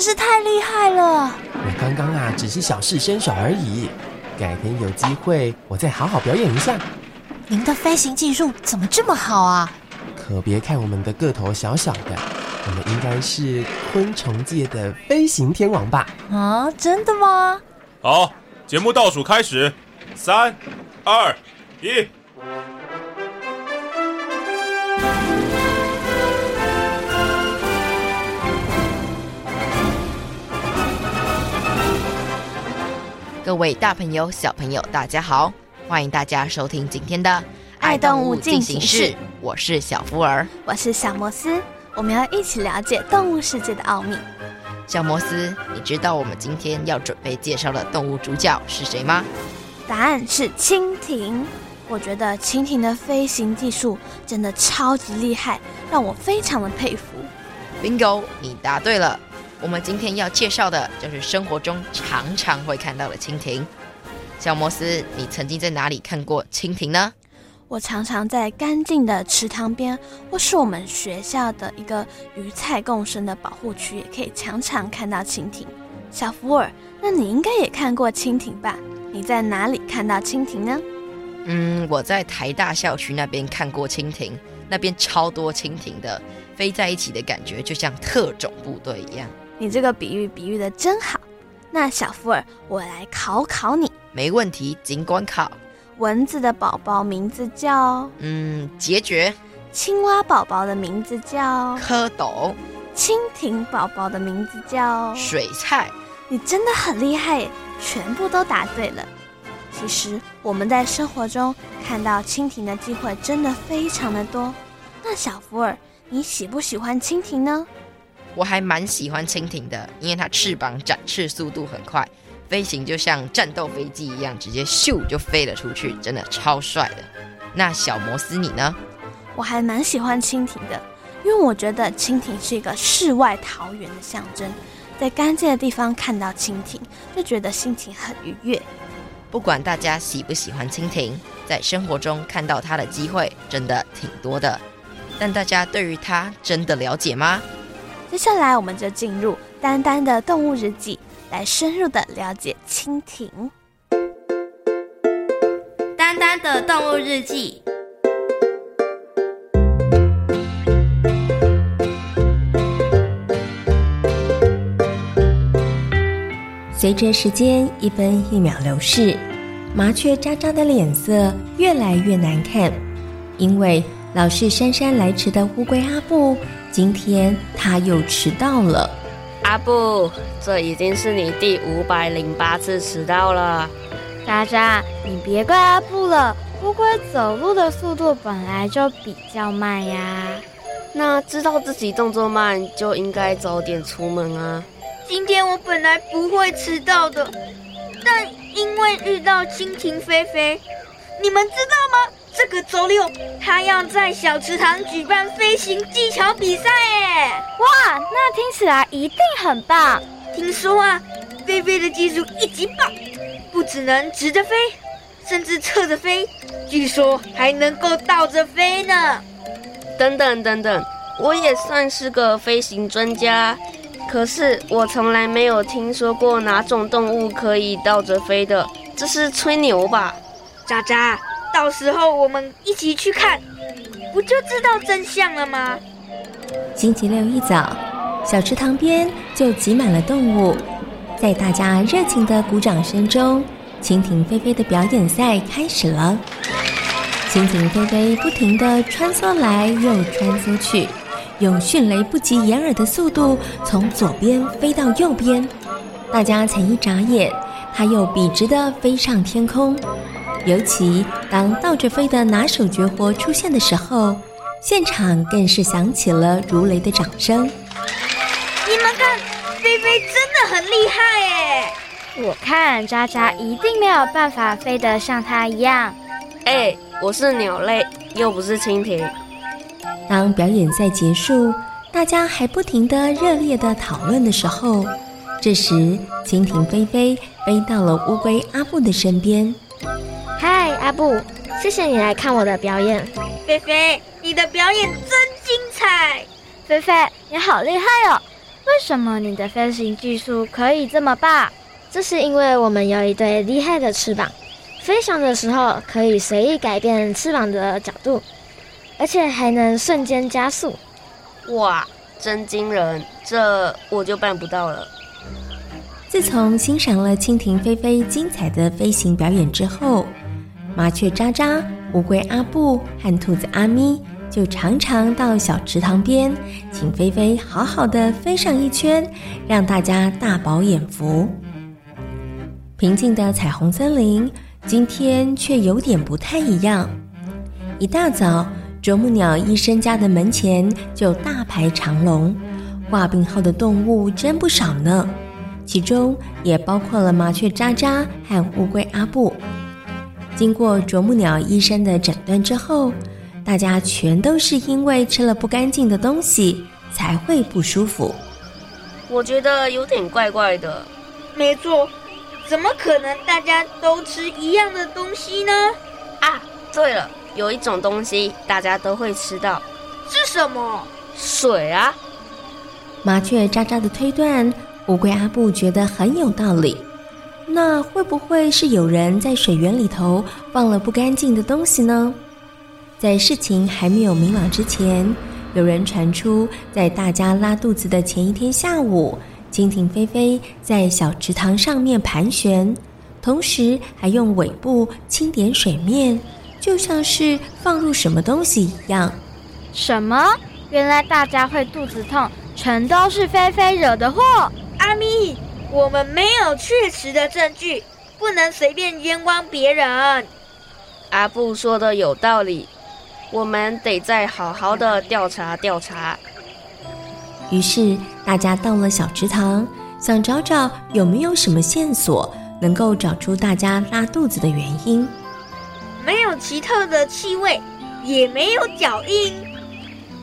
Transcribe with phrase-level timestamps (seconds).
[0.00, 1.30] 真是太厉害了！
[1.52, 3.90] 我刚刚啊，只是小试身手而已，
[4.38, 6.78] 改天有机会我再好好表演一下。
[7.48, 9.70] 您的飞行技术怎么这么好啊？
[10.16, 12.16] 可别看我们的个头小小的，
[12.66, 16.06] 我们应该是昆虫界的飞行天王吧？
[16.32, 17.60] 啊，真的吗？
[18.00, 18.32] 好，
[18.66, 19.70] 节目倒数开始，
[20.14, 20.56] 三、
[21.04, 21.36] 二、
[21.82, 22.08] 一。
[33.50, 35.52] 各位大朋友、小朋友，大家好！
[35.88, 37.28] 欢迎大家收听今天的
[37.80, 41.60] 《爱动物进行式》，我是小福儿，我是小摩斯，
[41.96, 44.16] 我们要一起了解动物世界的奥秘。
[44.86, 49.24] 小摩斯，你知道我们今天要准备介绍的动物主角是谁吗？
[49.88, 51.44] 答案是蜻蜓。
[51.88, 55.58] 我觉得蜻蜓的飞行技术真的超级厉害，
[55.90, 57.02] 让我非常的佩服。
[57.82, 59.18] Bingo，你答对了。
[59.62, 63.66] 我们今天要介绍的就是生活中常常会看到的蜻蜓。
[64.38, 67.12] 小摩斯，你曾经在哪里看过蜻蜓呢？
[67.68, 69.96] 我常常在干净的池塘边，
[70.30, 75.66] 或是我们学校的一个鱼菜共生的保护区，也可以常常看到蜻蜓。
[76.10, 76.72] 小福尔，
[77.02, 78.76] 那你应该也看过蜻蜓吧？
[79.12, 80.80] 你在哪里看到蜻蜓呢？
[81.44, 84.32] 嗯，我在台大校区那边看过蜻蜓，
[84.68, 86.20] 那边超多蜻蜓的，
[86.56, 89.28] 飞在一起的感觉就像特种部队一样。
[89.60, 91.20] 你这个比喻比喻的真好，
[91.70, 93.92] 那小福尔，我来考考你。
[94.10, 95.52] 没问题，尽管考。
[95.98, 98.08] 蚊子的宝宝名字叫……
[98.20, 99.30] 嗯，孑孓。
[99.70, 101.76] 青蛙宝宝的名字叫……
[101.76, 102.54] 蝌蚪。
[102.96, 105.14] 蜻蜓宝宝的名字叫……
[105.14, 105.90] 水菜。
[106.28, 107.50] 你真的很厉害耶，
[107.82, 109.06] 全部都答对了。
[109.70, 111.54] 其实我们在生活中
[111.86, 114.54] 看到蜻蜓的机会真的非常的多。
[115.04, 115.76] 那小福尔，
[116.08, 117.66] 你喜不喜欢蜻蜓呢？
[118.34, 122.08] 我还蛮喜欢蜻蜓的，因为它翅膀展翅速度很快，
[122.48, 127.04] 飞行就像战斗飞机一样，直接咻就飞了出去，真的超帅的。
[127.54, 128.74] 那小摩斯你呢？
[129.36, 130.80] 我还蛮喜欢蜻蜓的，
[131.24, 134.48] 因为我觉得蜻蜓是一个世外桃源的象征，
[134.98, 136.80] 在干净的地方看到蜻蜓，
[137.16, 138.60] 就觉得心情很愉悦。
[139.30, 144.60] 不管大家喜不喜欢蜻蜓，在生活中看到它的机会真的挺多的，
[145.18, 147.40] 但大家对于它真的了解吗？
[148.10, 150.98] 接下来，我们就进入丹丹的动物日记，
[151.30, 153.30] 来深入的了解蜻蜓。
[155.96, 157.62] 丹丹的动物日记。
[166.76, 169.16] 随着时间一分一秒流逝，
[169.72, 172.72] 麻雀喳喳的脸色越来越难看，
[173.38, 173.84] 因为
[174.14, 176.36] 老是姗姗来迟的乌龟阿布。
[176.72, 178.88] 今天他又迟到了，
[179.42, 180.08] 阿布，
[180.40, 183.68] 这已经是你第五百零八次迟到了。
[184.24, 190.28] 渣渣，你别怪阿布了，乌龟走路的速度本来就比较慢呀。
[190.92, 194.62] 那知道自己动作慢，就应该早点出门啊。
[195.08, 197.28] 今天我本来不会迟到的，
[198.04, 200.60] 但因为遇到蜻蜓飞飞，
[201.20, 202.12] 你们知道吗？
[202.42, 203.04] 这个周六，
[203.38, 207.32] 他要在小池塘举办飞行技巧比赛耶！
[207.58, 210.02] 哇，那听起来一定很棒。
[210.34, 210.98] 听说啊，
[211.46, 212.90] 飞飞的技术一级棒，
[213.52, 214.56] 不只能直着飞，
[215.28, 216.26] 甚至侧着飞，
[216.66, 219.22] 据说还能够倒着飞呢。
[219.98, 220.82] 等等等等，
[221.18, 223.54] 我也算是个飞行专家，
[224.10, 228.66] 可是我从来没有听说过哪种动物可以倒着飞的，
[228.96, 230.16] 这是吹牛吧？
[230.66, 231.18] 喳喳。
[231.52, 233.40] 到时候我们一起去看，
[234.12, 235.78] 不就知道真相了吗？
[236.74, 237.76] 星期六一早，
[238.24, 240.56] 小池塘边就挤满了动物，
[241.20, 243.44] 在大家热情的鼓掌声中，
[243.82, 246.16] 蜻蜓飞飞的表演赛开始了。
[247.28, 250.88] 蜻蜓飞飞不停地穿梭来又穿梭去，
[251.38, 255.48] 用迅雷不及掩耳的速度从左边飞到右边。
[256.12, 257.32] 大家才一眨眼，
[257.72, 259.76] 它又笔直地飞上天空。
[260.46, 264.16] 尤其当倒着飞的拿手绝活出现的时候，
[264.62, 267.44] 现场更是响起了如雷的掌声。
[267.46, 269.18] 你们看，
[269.62, 271.72] 菲菲真的很厉害哎！
[272.22, 275.94] 我看渣渣一定没有办法飞得像它一样。
[276.44, 277.84] 哎，我是鸟类，
[278.14, 279.08] 又不是蜻蜓。
[280.08, 281.54] 当表演赛结束，
[281.92, 284.84] 大家还不停地热烈地讨论的时候，
[285.40, 287.16] 这时蜻蜓菲菲
[287.46, 289.54] 飞到了乌龟阿布的身边。
[290.40, 291.20] 嗨，阿布，
[291.62, 293.06] 谢谢你来看我的表演。
[293.46, 295.10] 菲菲，你的表演真
[295.44, 296.24] 精彩！
[296.66, 296.94] 菲菲，
[297.28, 298.18] 你好厉害哦！
[298.66, 301.52] 为什么你的飞行技术可以这么棒？
[301.90, 304.32] 这是因为我们有一对厉害的翅膀，
[304.80, 308.22] 飞翔的时候可以随意改变翅膀的角度，
[308.96, 310.74] 而且还能瞬间加速。
[311.50, 311.86] 哇，
[312.18, 313.04] 真惊人！
[313.26, 314.88] 这我就办不到了。
[316.08, 320.06] 自从欣赏了蜻蜓菲菲精彩的飞行表演之后，
[320.76, 321.62] 麻雀渣渣、
[321.92, 324.00] 乌龟阿布和兔子阿咪
[324.30, 326.32] 就常常到小池塘边，
[326.72, 329.04] 请菲菲好好的飞上一圈，
[329.48, 331.28] 让大家大饱眼福。
[332.76, 334.30] 平静的彩虹森林，
[334.66, 336.88] 今天却有点不太一样。
[337.78, 338.46] 一大早，
[338.80, 342.34] 啄木鸟医生家的门前就大排长龙，
[342.88, 345.06] 挂病号的动物真不少呢，
[345.66, 349.32] 其中也包括了麻雀渣渣和乌龟阿布。
[350.40, 352.90] 经过啄木鸟医生的诊断之后，
[353.44, 356.64] 大家全都是因为吃了不干净的东西
[356.94, 358.14] 才会不舒服。
[359.10, 360.82] 我觉得有点怪怪的。
[361.36, 361.86] 没错。
[362.48, 365.52] 怎么可能大家都吃一样的东西呢？
[366.20, 369.60] 啊，对了，有一种东西大家都会吃到，
[370.08, 370.82] 是什么？
[371.14, 371.94] 水啊！
[373.02, 374.50] 麻雀渣渣的推断，
[374.86, 376.78] 乌龟阿布觉得很有道理。
[377.52, 382.14] 那会不会是有人在水源里头放了不干净的东西呢？
[382.98, 385.14] 在事情还没有明朗之前，
[385.54, 389.18] 有人传出，在大家拉肚子的前一天下午。
[389.50, 392.72] 蜻蜓菲菲在小池塘上面盘旋，
[393.20, 396.18] 同时还用尾部轻点水面，
[396.60, 399.12] 就像是放入什么东西一样。
[399.72, 400.24] 什么？
[400.70, 404.22] 原来大家会肚子痛，全都是菲菲惹的祸！
[404.78, 405.36] 阿咪，
[405.72, 407.84] 我们没有确实的证据，
[408.18, 410.26] 不能随便冤枉别人。
[411.10, 412.68] 阿布说的有道理，
[413.30, 416.18] 我们得再好好的调查调查。
[417.50, 419.66] 于是大家到了小池塘，
[420.00, 425.08] 想找找有没有什么线索能够找出大家拉肚子的原因。
[426.04, 427.60] 没有奇特的气味，
[428.04, 429.34] 也没有脚印。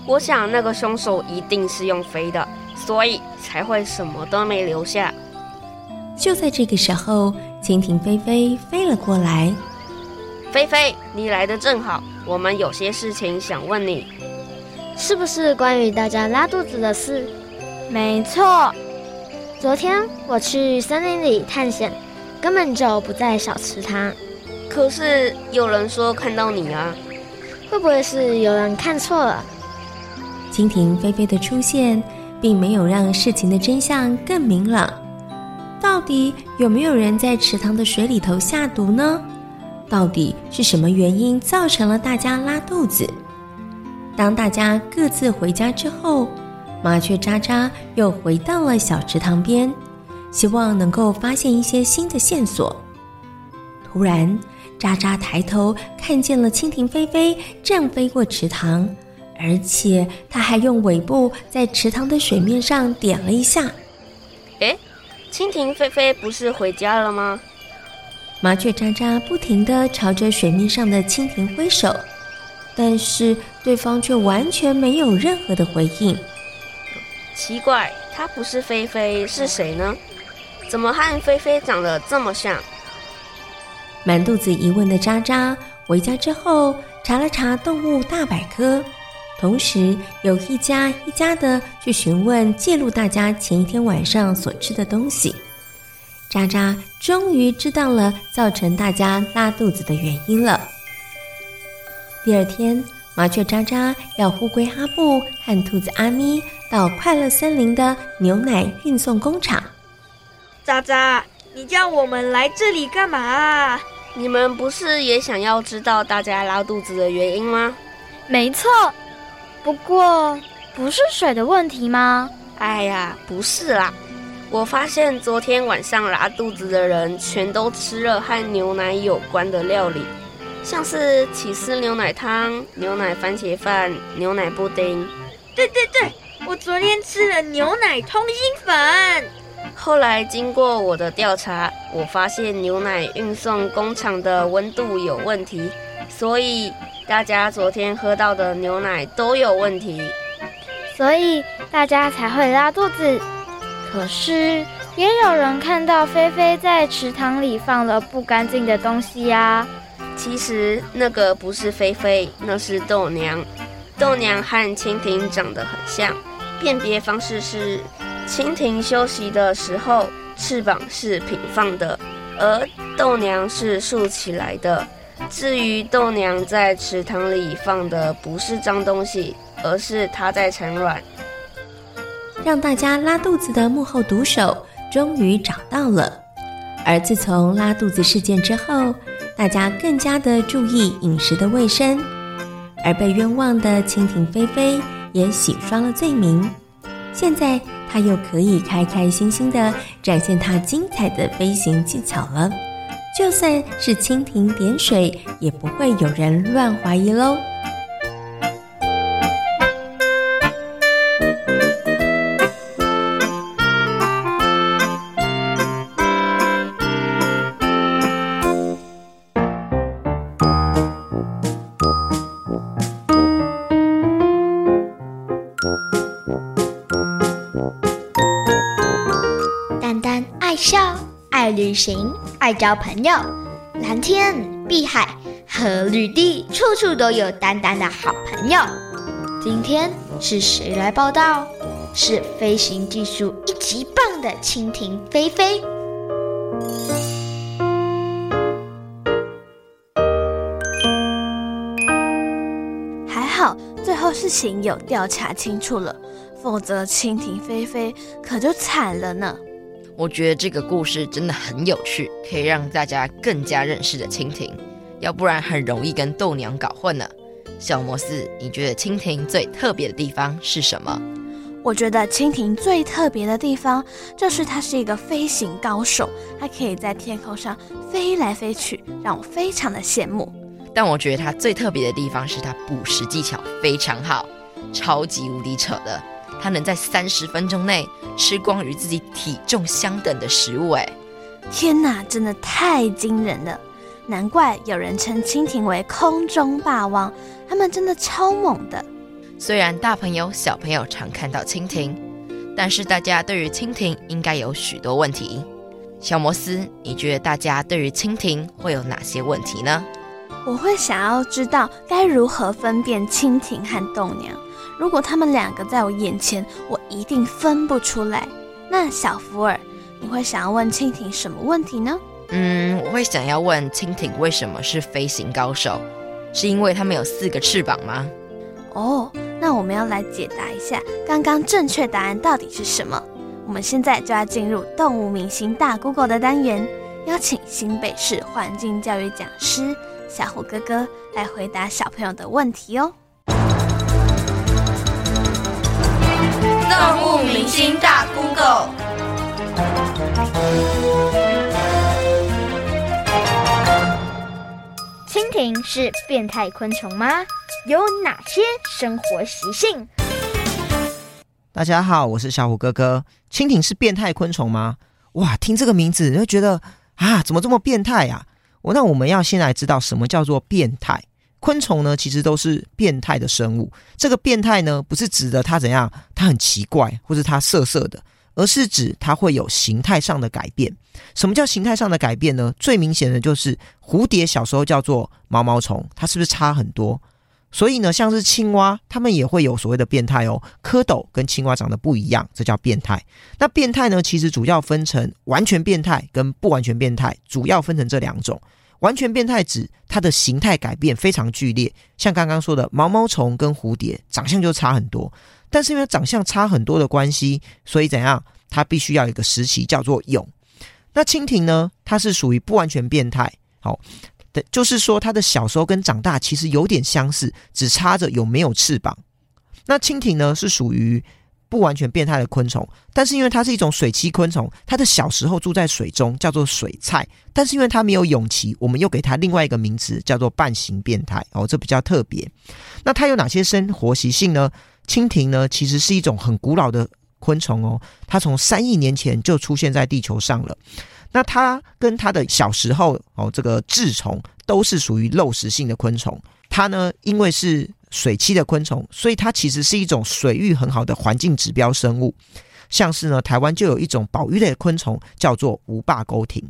[0.05, 2.45] 我想那个凶手一定是用飞的，
[2.75, 5.13] 所以才会什么都没留下。
[6.17, 9.53] 就在这个时候，蜻蜓菲菲飞了过来。
[10.51, 14.07] 菲菲，你来的正好，我们有些事情想问你。
[14.97, 17.29] 是不是关于大家拉肚子的事？
[17.89, 18.73] 没错，
[19.59, 21.93] 昨天我去森林里探险，
[22.41, 24.11] 根本就不在小池塘。
[24.67, 26.95] 可是有人说看到你啊，
[27.69, 29.43] 会不会是有人看错了？
[30.51, 32.01] 蜻蜓菲菲的出现，
[32.41, 34.91] 并没有让事情的真相更明朗。
[35.81, 39.21] 到底有没有人在池塘的水里头下毒呢？
[39.89, 43.09] 到底是什么原因造成了大家拉肚子？
[44.15, 46.27] 当大家各自回家之后，
[46.83, 49.73] 麻雀渣渣又回到了小池塘边，
[50.31, 52.75] 希望能够发现一些新的线索。
[53.85, 54.37] 突然，
[54.77, 58.87] 渣渣抬头看见了蜻蜓飞飞正飞过池塘，
[59.39, 63.71] 而且它还用尾部在池塘的水面上点了一下。
[64.59, 64.77] 诶，
[65.31, 67.39] 蜻蜓飞飞不是回家了吗？
[68.41, 71.95] 麻雀喳喳不停地朝着水面上的蜻蜓挥手。
[72.75, 76.15] 但是对方却完全没有任何的回应。
[77.35, 79.95] 奇怪，它不是菲菲是谁呢？
[80.69, 82.55] 怎么和菲菲长得这么像？
[84.03, 85.57] 满肚子疑问的渣渣
[85.87, 88.83] 回家之后查了查动物大百科，
[89.39, 95.35] 同时有一家一家的去询问记录大家前一天晚上所吃的东西。
[96.29, 100.59] 渣渣终于知道了造成大家拉肚子的原因了。
[102.25, 102.83] 第二天，
[103.15, 109.63] 麻雀渣渣要乌龟阿布和兔子阿咪到快乐森林的牛奶运送工厂。
[110.65, 113.79] 渣渣，你叫我们来这里干嘛啊？
[114.15, 117.73] 你们不是也想要知道大家拉肚子的原因吗？
[118.27, 118.69] 没错。
[119.63, 120.39] 不过，
[120.75, 122.29] 不是水的问题吗？
[122.57, 123.93] 哎呀，不是啦。
[124.49, 130.05] 我发现昨天晚上拉肚子的人，全都吃了和牛奶有关的料理，
[130.63, 135.05] 像是起司牛奶汤、牛奶番茄饭、牛奶布丁。
[135.53, 136.09] 对对对，
[136.47, 139.25] 我昨天吃了牛奶通心粉。
[139.75, 145.69] 后来经过我的调查，我发现牛奶运送工厂的温度有问题，
[146.07, 146.71] 所以
[147.07, 150.01] 大家昨天喝到的牛奶都有问题，
[150.97, 153.19] 所以大家才会拉肚子。
[153.89, 154.65] 可是
[154.97, 159.67] 也有人看到菲菲在池塘里放了不干净的东西呀、啊。
[160.17, 163.41] 其实那个不是菲菲，那是豆娘。
[163.97, 166.13] 豆娘和蜻蜓长得很像，
[166.59, 167.79] 辨别方式是：
[168.27, 171.97] 蜻蜓休息的时候翅膀是平放的，
[172.37, 174.85] 而豆娘是竖起来的。
[175.29, 181.01] 至于豆娘在池塘里放的不是脏东西，而是它在产卵。
[182.43, 186.19] 让大家拉肚子的幕后毒手终于找到了。
[186.85, 188.95] 而自从拉肚子事件之后，
[189.35, 192.01] 大家更加的注意饮食的卫生，
[192.85, 194.79] 而被冤枉的蜻蜓菲菲
[195.11, 196.49] 也洗刷了罪名。
[197.11, 197.59] 现在，
[197.91, 202.49] 它又可以开开心心的展现它精彩的飞行技巧了。
[203.17, 207.35] 就算是蜻蜓点水，也不会有人乱怀疑喽。
[231.37, 233.13] 爱旅行，爱交朋友，
[233.75, 235.07] 蓝天、碧海
[235.47, 238.59] 和绿地，处处都有丹丹的好朋友。
[239.39, 241.45] 今天是谁来报道？
[241.93, 245.61] 是飞行技术一级棒的蜻蜓菲菲。
[253.07, 255.95] 还好，最后事情有调查清楚了，
[256.41, 259.37] 否则蜻蜓菲菲可就惨了呢。
[259.97, 264.55] 我觉得这个故事真的很有趣，可以让大家更加认识的蜻蜓，
[264.99, 267.09] 要不然很容易跟豆娘搞混了。
[267.57, 271.01] 小摩斯，你觉得蜻蜓最特别的地方是什么？
[271.63, 273.83] 我觉得蜻蜓最特别的地方
[274.15, 276.07] 就是它是一个飞行高手，
[276.39, 277.57] 它可以在天空上
[277.91, 280.31] 飞来飞去，让我非常的羡慕。
[280.75, 284.29] 但我觉得它最特别的地方是它捕食技巧非常好，
[284.71, 285.99] 超级无敌扯的。
[286.41, 290.87] 它能在三十分钟内吃光与自己体重相等的食物，哎，
[291.51, 293.59] 天哪，真的太惊人了！
[294.05, 297.11] 难怪有人称蜻蜓为空中霸王，
[297.49, 298.83] 它们真的超猛的。
[299.37, 301.95] 虽然大朋友小朋友常看到蜻蜓，
[302.55, 305.43] 但是大家对于蜻蜓应该有许多问题。
[305.99, 309.83] 小摩斯，你觉得大家对于蜻蜓会有哪些问题呢？
[310.45, 314.33] 我会想要知道该如何分辨蜻蜓和豆娘。
[314.77, 318.27] 如果他们两个在我眼前，我一定分不出来。
[318.69, 319.59] 那小福尔，
[319.99, 321.99] 你会想要问蜻蜓什么问题呢？
[322.29, 325.81] 嗯，我会想要问蜻蜓为什么是飞行高手？
[326.33, 328.05] 是因为他们有四个翅膀吗？
[328.73, 333.01] 哦，那我们要来解答一下，刚刚正确答案到底是什么？
[333.47, 336.67] 我们现在就要进入动物明星大 Google 的单元，
[337.07, 339.75] 邀请新北市环境教育讲师
[340.09, 342.91] 小虎哥哥来回答小朋友的问题哦。
[346.77, 348.69] 动物明星大 Google，
[355.07, 357.25] 蜻蜓是变态昆虫吗？
[357.65, 359.87] 有哪些生活习性？
[361.51, 363.03] 大家好，我是小虎哥哥。
[363.31, 364.75] 蜻蜓是变态昆虫吗？
[365.13, 366.61] 哇，听这个名字就觉得
[366.97, 368.27] 啊，怎么这么变态呀？
[368.61, 371.01] 我那我们要先来知道什么叫做变态。
[371.39, 373.71] 昆虫呢，其实都是变态的生物。
[373.95, 378.01] 这个变态呢，不是指的它怎样，它很奇怪，或是它色色的，
[378.35, 380.75] 而是指它会有形态上的改变。
[381.13, 382.53] 什么叫形态上的改变呢？
[382.59, 386.99] 最明显的就是蝴蝶小时候叫做毛毛虫，它是不是差很多？
[387.51, 390.41] 所以呢，像是青蛙，它们也会有所谓的变态哦。
[390.61, 393.01] 蝌蚪跟青蛙长得不一样，这叫变态。
[393.39, 398.39] 那变态呢，其实主要分成完全变态跟不完全变态，主要分成这两种。
[398.79, 405.11] 完全变态指它的形态改变非常剧烈，像刚刚说的毛毛虫跟蝴蝶长相就差很多，
[405.49, 408.23] 但是因为长相差很多的关系，所以怎样？
[408.49, 410.25] 它必须要有一个时期叫做蛹。
[410.93, 411.69] 那蜻蜓呢？
[411.83, 413.79] 它是属于不完全变态，好，
[414.31, 418.97] 的就是说它的小时候跟长大其实有点相似，只差着有没有翅膀。
[419.65, 421.03] 那蜻蜓呢是属于
[421.49, 427.07] 不完全变态的昆虫，但是因为它是一种水栖昆虫，它的小时候住在水中，叫做水菜。
[427.33, 432.29] 但是因为它没有蛹期，我们又给它另外一个名词，叫做半形变态哦，这比较特别。
[432.83, 434.49] 那它有哪些生活习性呢？
[434.87, 436.87] 蜻蜓呢，其实是一种很古老的
[437.19, 440.57] 昆虫哦，它从三亿年前就出现在地球上了。
[441.11, 446.19] 那它跟它的小时候哦，这个稚虫都是属于肉食性的昆虫。
[446.49, 452.13] 它呢，因为是水栖的昆虫，所以它其实是一种水域很好的环境指标生物。
[452.69, 456.43] 像是呢，台湾就有一种保育类的昆虫叫做无霸钩蜓。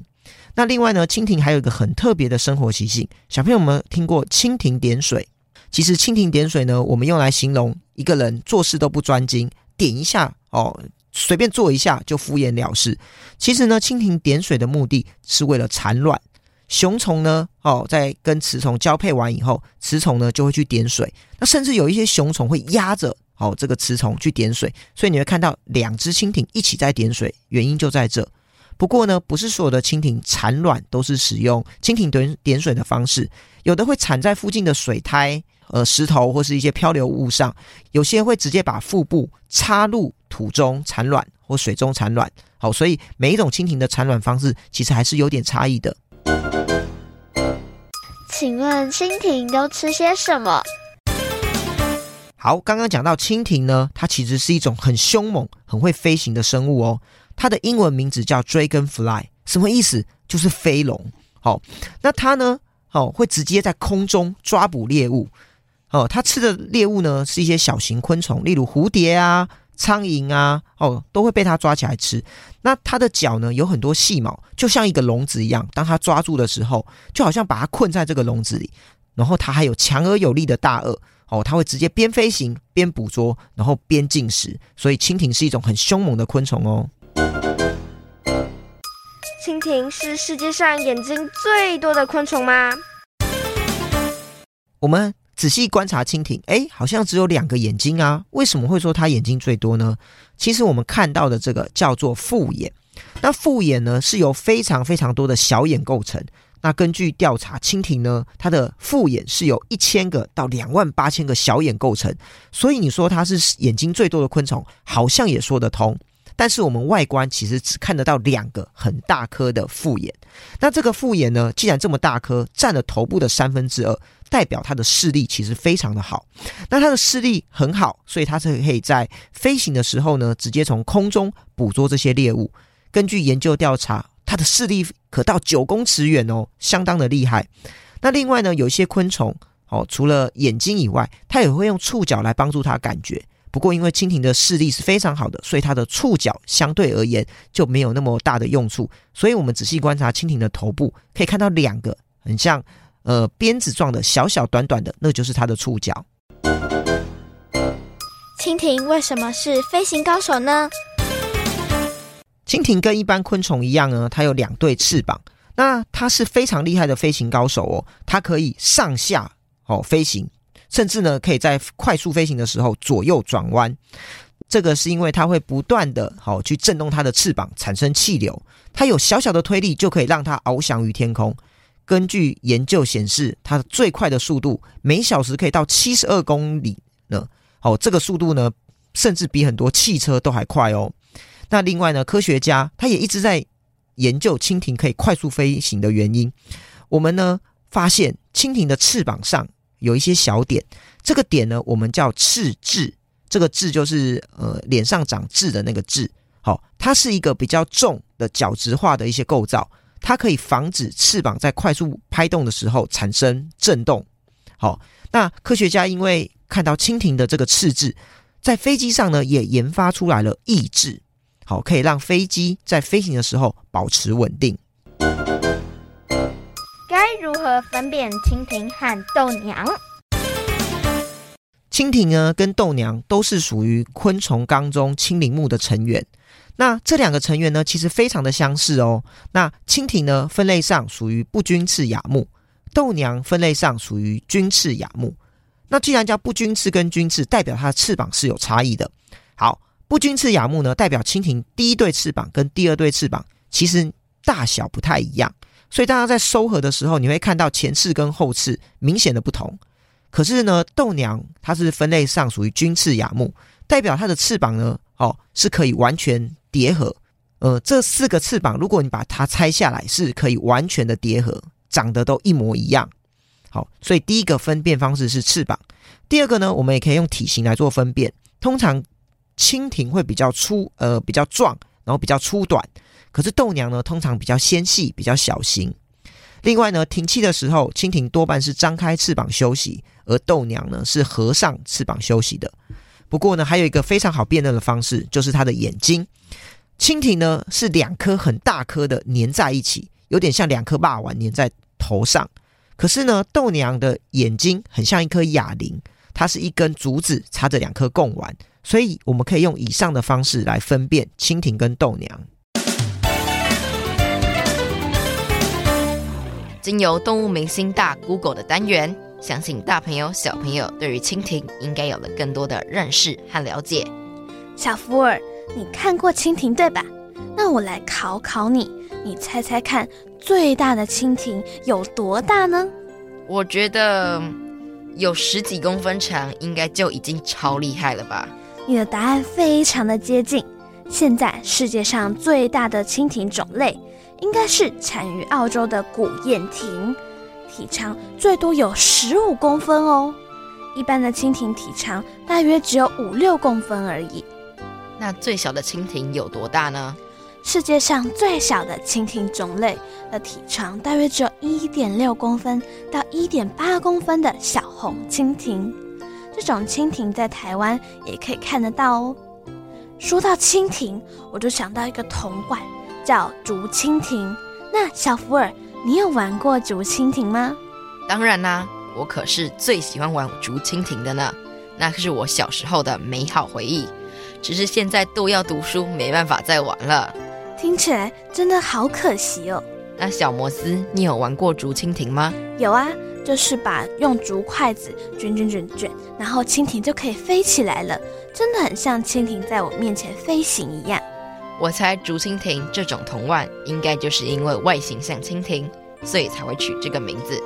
[0.55, 5.27] 那另外呢，蜻蜓还有一个很特别的生活习性，小朋友们听过蜻蜓点水？
[5.69, 10.77] 其实蜻蜓点水呢，我们用来形容一个人做事都不专精，点一下哦，
[11.11, 12.97] 随便做一下就敷衍了事。
[13.37, 16.19] 其实呢，蜻蜓点水的目的是为了产卵。
[16.67, 21.13] 雄虫呢，哦，在跟雌虫交配完以后，雌虫呢就会去点水。
[21.39, 28.27] 那甚至有一些雄虫会压着哦这个雌虫去点水，所以你会看到两只蜻蜓一起在点水，原因就在这。
[28.75, 33.29] 不过呢，不是所有的蜻蜓产卵都是使用蜻蜓点点水的方式，
[33.63, 37.55] 有的会产在附近的水苔、呃石头或是一些漂流物上，
[37.91, 42.29] 有些会直接把腹部插入土中产卵或水中产卵。
[42.59, 45.95] 好，所以每一种蜻蜓的产卵方式其实还是有点差异的。
[48.31, 50.61] 请问蜻蜓都吃些什么？
[52.35, 57.01] 好，刚刚讲到蜻蜓呢，它其实是一种很凶猛、很会飞行的生物哦。
[57.35, 60.05] 它的英文名字叫 Dragonfly，什么意思？
[60.27, 61.11] 就是飞龙。
[61.39, 61.61] 好，
[62.01, 62.59] 那它呢，
[62.91, 65.27] 哦，会直接在空中抓捕猎物。
[65.89, 69.47] 哦，它吃的猎物呢是一些小型昆虫，例如蝴蝶啊。
[69.77, 72.21] 苍蝇啊，哦，都会被它抓起来吃。
[72.63, 75.65] 那它的脚呢，有很多细毛，就像一个笼子一样。
[75.73, 78.69] 当它抓住的时候，就好像把它困在这个笼子里。
[79.15, 80.97] 然后它还有强而有力的大颚，
[81.29, 84.59] 哦，它会直接边飞行边捕捉，然后边进食。
[84.75, 86.89] 所以蜻蜓是一种很凶猛的昆虫哦。
[89.45, 92.73] 蜻蜓是世界上眼睛最多的昆虫吗？
[94.79, 95.13] 我们。
[95.37, 98.25] 仔细观察蜻蜓，诶，好像只有两个眼睛啊？
[98.31, 99.95] 为什么会说它眼睛最多呢？
[100.35, 102.73] 其实我们看到的这个叫做复眼，
[103.21, 106.21] 那复眼呢是由非常非常多的小眼构成。
[106.61, 112.11] 那根据调查，蜻蜓呢它的复眼是由一千个到两万八千个小眼构成，
[112.51, 115.95] 所以你说它是眼睛最多的昆虫，好像也说得通。
[116.37, 120.13] 但是我们外观其实只看得到两个很大颗的复眼。
[120.61, 123.99] 那这个复眼呢，既然这么大颗，占了头部的三分之二。
[124.29, 126.25] 代表它的视力其实非常的好，
[126.69, 132.51] 那它的视力很好，所以它是可以在飞行的时候呢，直接从空中捕捉这些猎物。
[132.91, 137.47] 根据研究调查，它的视力可到九公尺远哦，相当的厉害。
[138.01, 139.33] 那另外呢，有一些昆虫
[139.69, 143.23] 哦，除了眼睛以外，它也会用触角来帮助它感觉。
[143.57, 148.87] 不过因为蜻蜓的视力是非常好的，所以它的触角相对而言就没有那么大的用处。
[149.15, 152.63] 所以我们仔细观察蜻蜓的头部，可以看到两个很像。
[153.01, 156.05] 呃，鞭子状的小小短短的，那就是它的触角。
[158.39, 160.69] 蜻蜓为什么是飞行高手呢？
[162.45, 165.19] 蜻蜓跟一般昆虫一样呢，它有两对翅膀。
[165.55, 169.31] 那它是非常厉害的飞行高手哦，它可以上下
[169.65, 170.29] 哦飞行，
[170.69, 173.75] 甚至呢可以在快速飞行的时候左右转弯。
[174.49, 178.41] 这个是因为它会不断的好去震动它的翅膀，产生气流。
[178.71, 181.35] 它有小小的推力，就可以让它翱翔于天空。
[181.83, 186.77] 根据研究显示，它的最快的速度每小时可以到七十二公里
[187.07, 187.27] 呢。
[187.61, 188.51] 哦，这个速度呢，
[188.93, 190.93] 甚至比很多汽车都还快哦。
[191.49, 193.45] 那另外呢，科学家他也一直在
[193.95, 196.31] 研究蜻蜓可以快速飞行的原因。
[196.87, 199.45] 我们呢发现，蜻蜓的翅膀上
[199.79, 200.63] 有一些小点，
[201.03, 202.93] 这个点呢，我们叫翅痣。
[203.29, 206.09] 这个痣就是呃脸上长痣的那个痣。
[206.41, 209.69] 好、它是一个比较重的角质化的一些构造。
[209.99, 214.05] 它可以防止翅膀在快速拍动的时候产生震动。
[214.57, 214.79] 好，
[215.11, 217.93] 那科学家因为看到蜻蜓的这个翅痣，
[218.41, 221.01] 在飞机上呢也研发出来了翼痣，
[221.45, 224.57] 好，可以让飞机在飞行的时候保持稳定。
[226.97, 229.63] 该如何分辨蜻蜓和豆娘？
[231.69, 236.03] 蜻蜓呢跟豆娘都是属于昆虫纲中青鳞目的成员。
[236.55, 239.03] 那这两个成员呢，其实非常的相似哦。
[239.33, 242.23] 那蜻蜓呢，分类上属于不均翅亚目；
[242.73, 245.15] 豆娘分类上属于均翅亚目。
[245.67, 248.89] 那既然叫不均翅跟均翅，代表它的翅膀是有差异的。
[249.35, 253.93] 好，不均翅亚目呢，代表蜻蜓第一对翅膀跟第二对翅膀其实
[254.25, 255.31] 大小不太一样，
[255.69, 259.57] 所以大家在收合的时候，你会看到前翅跟后翅明显的不同。
[260.09, 263.33] 可是呢，豆娘它是分类上属于军翅亚目，
[263.67, 266.95] 代表它的翅膀呢，哦，是可以完全叠合。
[267.39, 272.89] 呃，这四个翅膀，如果你把它拆下来，是可以完全的叠合，长得都一模一样。
[273.49, 275.59] 好，所以第一个分辨方式是翅膀。
[276.09, 278.11] 第二个呢，我们也可以用体型来做分辨。
[278.39, 278.81] 通常
[279.37, 282.63] 蜻蜓会比较粗，呃，比较壮，然后比较粗短。
[283.17, 285.73] 可是豆娘呢，通常比较纤细，比较小型。
[286.43, 292.53] 另外呢，停栖的时候，蜻蜓多半是张开翅膀休息，而豆娘呢是合上翅膀休息的。
[293.09, 296.05] 不过呢，还有一个非常好辨认的方式，就是它的眼睛。
[296.77, 301.49] 蜻蜓呢是两颗很大颗的粘在一起，有点像两颗霸王粘在
[301.79, 302.29] 头上。
[302.75, 305.81] 可是呢，豆娘的眼睛很像一颗哑铃，
[306.13, 312.27] 它是一根竹子插着两颗贡丸，所以我们可以用以上的方式来分辨蜻蜓跟豆娘。
[316.67, 323.87] 经由动物明星大 Google 的单元，相信大朋友小朋友对于蜻蜓应该有了更多的认识和了解。
[324.57, 325.17] 小福尔，
[325.55, 326.83] 你看过蜻蜓对吧？
[327.37, 328.69] 那我来考考你，
[329.01, 329.87] 你猜猜看，
[330.19, 332.67] 最大的蜻蜓有多大呢？
[333.29, 334.21] 我觉得
[334.97, 338.27] 有十几公分长，应该就已经超厉害了吧？
[338.67, 340.43] 你的答案非常的接近。
[340.89, 343.79] 现在世界上最大的蜻蜓种类，
[344.19, 346.95] 应该是产于澳洲的古燕蜓，
[347.49, 350.13] 体长最多有十五公分哦。
[350.75, 354.23] 一般的蜻蜓体长大约只有五六公分而已。
[354.99, 356.95] 那最小的蜻蜓有多大呢？
[357.43, 359.77] 世界上最小的蜻蜓种类
[360.11, 365.73] 的体长大约只有一点六公分到一点八公分的小红蜻蜓。
[366.35, 369.15] 这种蜻蜓在台湾也可以看得到哦。
[369.97, 371.01] 说到蜻蜓，
[371.31, 372.61] 我就想到一个童玩。
[373.07, 374.35] 叫竹蜻蜓。
[374.73, 375.49] 那小福尔，
[375.85, 377.55] 你有玩过竹蜻蜓吗？
[378.05, 381.33] 当然啦、啊，我可是最喜欢玩竹蜻蜓的呢。
[381.77, 383.87] 那可是我小时候的美好回忆。
[384.41, 387.15] 只是现在都要读书，没办法再玩了。
[387.57, 389.63] 听起来真的好可惜哦。
[389.97, 392.33] 那小摩斯，你有玩过竹蜻蜓吗？
[392.57, 392.89] 有啊，
[393.23, 395.89] 就是把用竹筷子卷卷卷卷，
[396.19, 397.97] 然后蜻蜓就可以飞起来了，
[398.33, 401.01] 真的很像蜻蜓在我面前飞行一样。
[401.59, 405.69] 我猜竹蜻蜓这种铜腕应该就是因为外形像蜻蜓，
[406.03, 407.41] 所以才会取这个名字。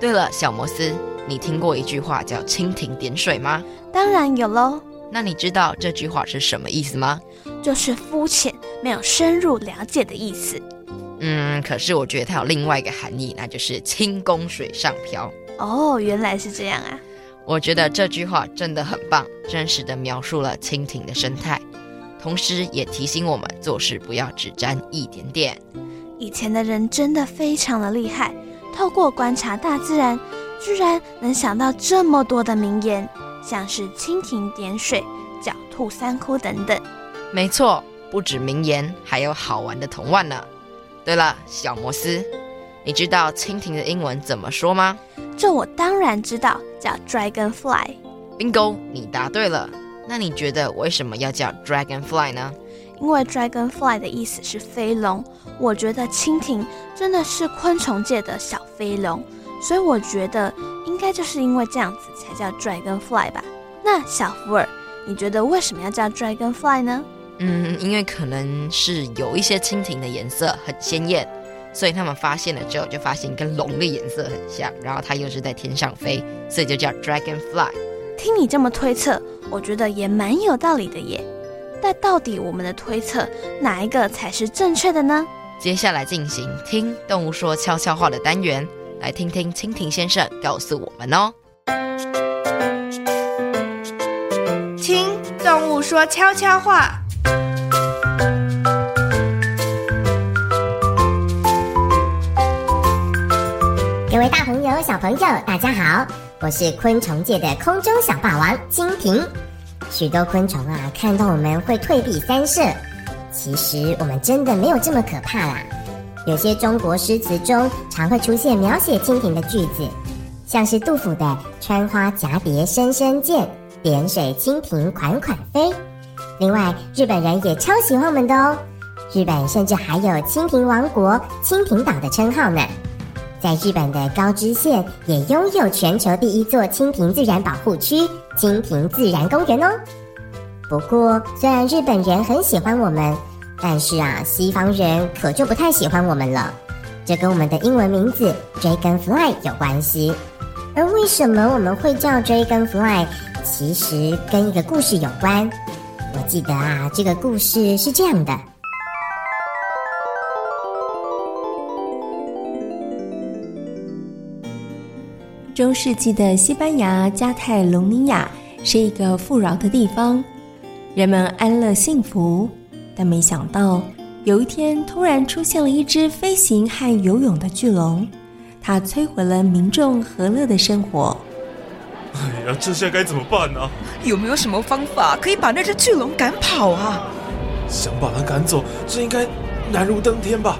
[0.00, 0.92] 对了，小摩斯，
[1.28, 3.62] 你听过一句话叫“蜻蜓点水”吗？
[3.92, 4.82] 当然有喽。
[5.10, 7.20] 那你知道这句话是什么意思吗？
[7.62, 10.60] 就是肤浅、没有深入了解的意思。
[11.20, 15.32] 嗯，可是我觉得它有另外一个含义，那就是轻功水上漂。
[15.58, 16.98] 哦，原来是这样啊！
[17.46, 21.60] 我觉得这句话真的很棒，真实的描述了蜻蜓的生态。
[22.24, 25.60] 同时也提醒我们做事不要只沾一点点。
[26.18, 28.34] 以前的人真的非常的厉害，
[28.74, 30.18] 透过观察大自然，
[30.58, 33.06] 居然能想到这么多的名言，
[33.46, 35.04] 像是蜻蜓点水、
[35.42, 36.80] 狡兔三窟等等。
[37.30, 40.42] 没错，不止名言，还有好玩的童话呢。
[41.04, 42.24] 对了，小摩斯，
[42.86, 44.98] 你知道蜻蜓的英文怎么说吗？
[45.36, 47.96] 这我当然知道，叫 dragonfly。
[48.38, 49.68] Bingo，你答对了。
[50.06, 52.52] 那你觉得为什么要叫 dragonfly 呢？
[53.00, 55.24] 因为 dragonfly 的意思是飞龙。
[55.58, 59.22] 我觉得蜻蜓真的是昆虫界的小飞龙，
[59.62, 60.52] 所以我觉得
[60.86, 63.44] 应该就是因为这样子才叫 dragonfly 吧。
[63.84, 64.68] 那小福尔，
[65.06, 67.04] 你觉得为什么要叫 dragonfly 呢？
[67.38, 71.28] 嗯，因为可能是有一些蜻蜓的颜色很鲜艳，
[71.72, 77.70] 所以他们发现了之后就发现跟龙的颜色很像，然后它又是在天上飞，所以就叫 dragonfly。
[78.16, 79.20] 听你这么推测。
[79.50, 81.22] 我觉得也蛮有道理的耶，
[81.80, 83.28] 但到底我们的推测
[83.60, 85.24] 哪一个才是正确的呢？
[85.60, 88.66] 接下来进行听动物说悄悄话的单元，
[89.00, 91.32] 来听听蜻蜓先生告诉我们哦。
[94.76, 95.06] 听
[95.38, 97.00] 动物说悄悄话。
[104.10, 106.23] 各位大朋友、小朋友，大家好。
[106.40, 109.22] 我是昆虫界的空中小霸王蜻蜓。
[109.90, 112.60] 许多昆虫啊，看到我们会退避三舍。
[113.32, 115.58] 其实我们真的没有这么可怕啦。
[116.26, 119.88] 有些中国诗词中常会出现描写蜻蜓的句子，
[120.44, 123.48] 像是杜甫的“穿花蛱蝶深深见，
[123.82, 125.72] 点水蜻蜓款款飞”。
[126.40, 128.58] 另外，日本人也超喜欢我们的哦。
[129.12, 132.60] 日本甚至还有“蜻蜓王国”、“蜻蜓岛”的称号呢。
[133.44, 137.96] 在日本的高知县也拥有全球第一座蜻蜓自然保护区——
[138.40, 139.70] 蜻蜓自然公园哦。
[140.66, 143.14] 不过，虽然日本人很喜欢我们，
[143.60, 146.54] 但是啊，西方人可就不太喜欢我们了。
[147.04, 150.10] 这跟我们的英文名字 Dragonfly 有关系。
[150.74, 153.06] 而为什么我们会叫 Dragonfly，
[153.44, 155.50] 其实跟一个故事有关。
[156.14, 158.34] 我记得啊，这个故事是这样的：
[165.54, 168.28] 中世纪的西班牙加泰隆尼亚
[168.64, 170.22] 是一个富饶的地方，
[170.96, 172.50] 人们安乐幸福，
[172.96, 173.80] 但没想到
[174.24, 178.04] 有一天突然出现了一只飞行和游泳的巨龙。
[178.60, 181.16] 它摧毁了民众和乐的生活。
[182.14, 183.60] 哎呀，这下该怎么办呢？
[184.02, 187.06] 有没有什么方法可以把那只巨龙赶跑啊？
[187.68, 189.24] 想把它赶走，这应该
[189.70, 190.58] 难如登天吧？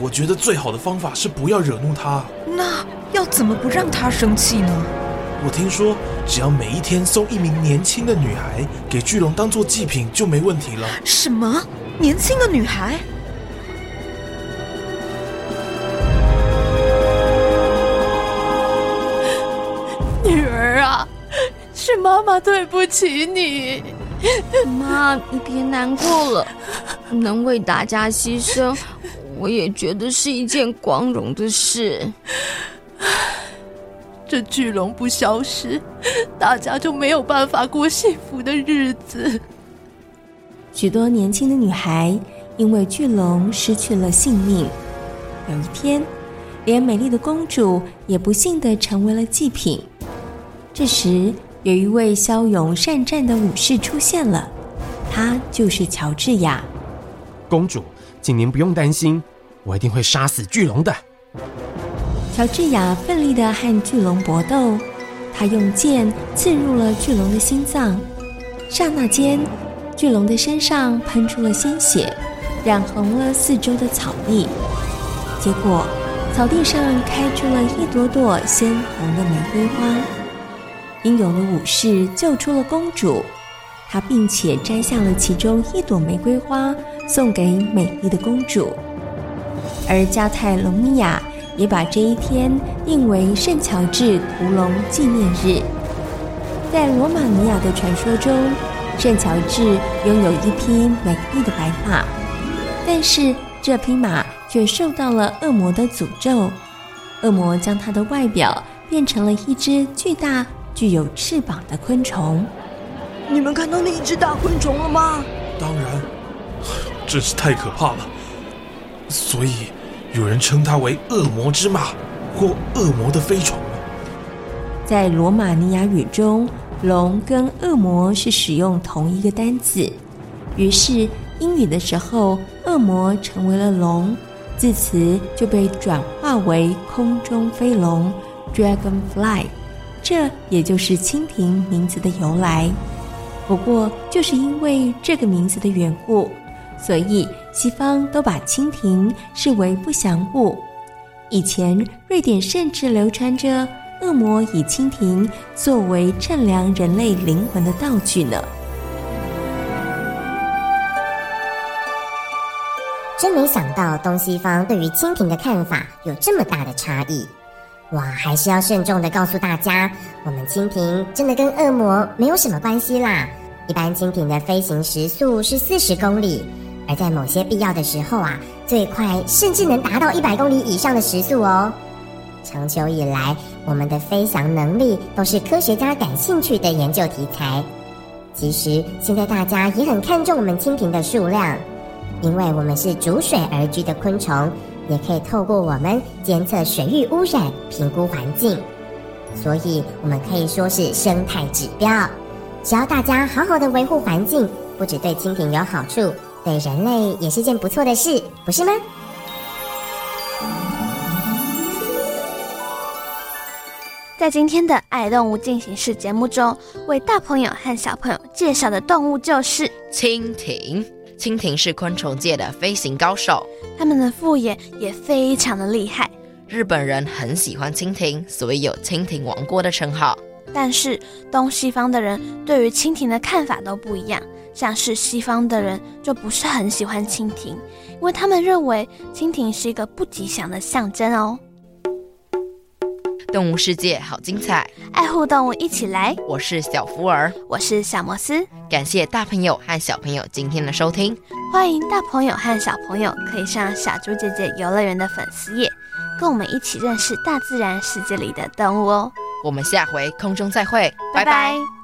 [0.00, 2.24] 我觉得最好的方法是不要惹怒它。
[2.46, 2.84] 那
[3.24, 4.86] 要怎么不让他生气呢？
[5.42, 10.86] 我听说，只要每一天送一名年轻的女孩给巨龙当做祭品，就没问题了。
[11.06, 11.62] 什么？
[11.98, 12.98] 年轻的女孩？
[20.22, 21.08] 女儿啊
[21.74, 23.82] 是妈妈对不起你，
[24.78, 26.46] 妈，你别难过了。
[27.10, 28.76] 能为大家牺牲，
[29.38, 32.06] 我也觉得是一件光荣的事。
[34.26, 35.80] 这巨龙不消失，
[36.38, 39.40] 大家就没有办法过幸福的日子。
[40.72, 42.18] 许多年轻的女孩
[42.56, 44.66] 因为巨龙失去了性命。
[45.48, 46.02] 有一天，
[46.64, 49.80] 连美丽的公主也不幸的成为了祭品。
[50.72, 54.50] 这时，有一位骁勇善战的武士出现了，
[55.12, 56.64] 他就是乔治亚。
[57.48, 57.84] 公主，
[58.20, 59.22] 请您不用担心，
[59.62, 60.92] 我一定会杀死巨龙的。
[62.34, 64.76] 乔治亚奋力地和巨龙搏斗，
[65.32, 67.96] 他用剑刺入了巨龙的心脏，
[68.68, 69.38] 刹那间，
[69.96, 72.12] 巨龙的身上喷出了鲜血，
[72.64, 74.48] 染红了四周的草地。
[75.40, 75.86] 结果，
[76.34, 78.68] 草地上开出了一朵朵鲜
[78.98, 79.96] 红的玫瑰花。
[81.04, 83.24] 英勇的武士救出了公主，
[83.88, 86.74] 他并且摘下了其中一朵玫瑰花
[87.06, 88.72] 送给美丽的公主。
[89.88, 91.22] 而加泰隆尼亚
[91.56, 92.50] 也把这一天
[92.84, 95.62] 定为圣乔治屠龙纪念日。
[96.72, 98.32] 在罗马尼亚的传说中，
[98.98, 100.72] 圣乔治拥有一匹
[101.04, 102.04] 美丽的白马，
[102.86, 106.50] 但是这匹马却受到了恶魔的诅咒，
[107.22, 110.44] 恶魔将它的外表变成了一只巨大。
[110.74, 112.44] 具有翅膀的昆虫，
[113.30, 115.22] 你们看到那一只大昆虫了吗？
[115.56, 115.84] 当然，
[117.06, 117.98] 真是太可怕了。
[119.08, 119.68] 所以
[120.14, 121.88] 有人称它为“恶魔之马”
[122.38, 123.58] 或“恶魔的飞虫”。
[124.86, 126.48] 在罗马尼亚语中
[126.82, 129.90] ，“龙”跟“恶魔”是使用同一个单词，
[130.56, 131.08] 于是
[131.40, 134.16] 英语的时候，“恶魔”成为了“龙”，
[134.56, 138.12] 字词就被转化为“空中飞龙
[138.54, 139.46] ”（Dragonfly）。
[140.00, 142.70] 这也就是蜻蜓名字的由来。
[143.48, 146.30] 不过，就是因为这个名字的缘故，
[146.84, 150.58] 所以西方都把蜻蜓视为不祥物。
[151.30, 153.66] 以前，瑞典甚至流传着
[154.02, 158.42] 恶魔以蜻蜓作为称量人类灵魂的道具呢。
[163.18, 167.26] 真没想到，东西方对于蜻蜓的看法有这么大的差异。
[167.90, 169.90] 我还是要慎重的告诉大家，
[170.24, 173.26] 我们蜻蜓真的跟恶魔没有什么关系啦。
[173.66, 176.44] 一般蜻蜓的飞行时速是四十公里，
[176.88, 181.72] 而在某些必要的时候啊，最快甚至能达到一百公里以上的时速哦。
[182.42, 187.62] 长久以来，我们的飞翔能力都是科学家感兴趣的研究题材。
[188.34, 191.56] 其实现在大家也很看重我们蜻蜓的数量，
[192.20, 194.50] 因为我们是逐水而居的昆虫。
[194.86, 198.54] 也可以透过我们监测水域污染、评估环境，
[199.34, 201.88] 所以我们可以说是生态指标。
[202.62, 206.12] 只要大家好好的维护环境，不只对蜻蜓有好处，
[206.44, 208.72] 对人类也是件不错的事，不是吗？
[214.18, 220.84] 在今天的《爱动物进行式》节目中，为大朋友和小朋友介绍的动物就是蜻蜓。
[221.18, 223.46] 蜻蜓是昆虫界的飞行高手，
[223.78, 226.10] 它们的复眼也非常的厉害。
[226.48, 230.18] 日本人很喜欢蜻蜓，所以有“蜻蜓王国”的称号。
[230.52, 230.98] 但是
[231.32, 234.22] 东西方的人对于蜻蜓的看法都不一样，
[234.54, 237.58] 像是西方的人就不是很喜欢蜻蜓，
[237.94, 241.38] 因为他们认为蜻蜓是一个不吉祥的象征哦。
[243.32, 246.14] 动物世界好精彩，爱护动物一起来。
[246.28, 248.46] 我是小福儿，我是小摩斯。
[248.70, 251.16] 感谢大朋友和小朋友今天的收听。
[251.52, 255.68] 欢迎大朋友和小朋友可以上小猪姐姐游乐园的粉丝页，
[256.20, 259.10] 跟我们一起认识大自然世界里的动物哦。
[259.42, 261.24] 我们下回空中再会，拜拜。
[261.24, 261.83] 拜拜。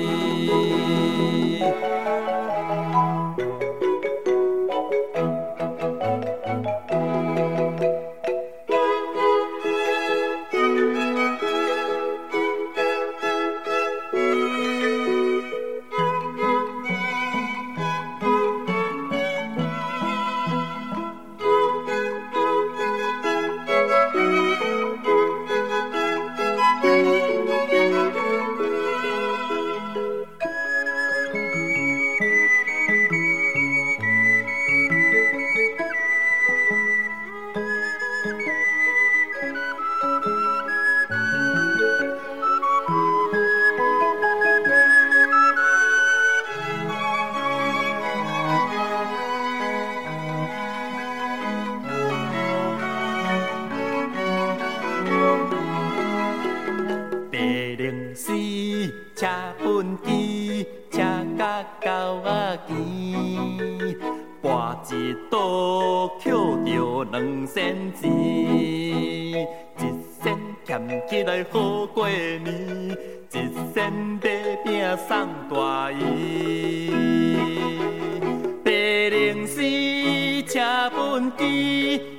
[80.47, 80.61] 请
[80.91, 81.43] 分猪，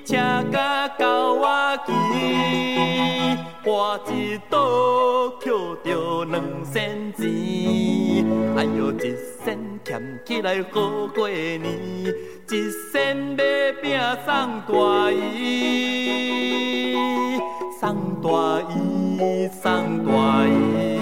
[0.04, 0.16] 请
[0.50, 1.92] 甲狗瓦期，
[3.64, 4.58] 我一刀
[5.40, 7.28] 扣着两仙钱，
[8.56, 9.14] 哎哟，一
[9.44, 11.62] 仙俭起来好过年，
[12.50, 13.42] 一仙买
[13.82, 14.30] 饼送
[14.66, 16.94] 大姨，
[17.80, 17.82] 送
[18.22, 18.28] 大
[18.70, 19.62] 姨，送
[20.04, 20.12] 大
[20.46, 21.01] 姨。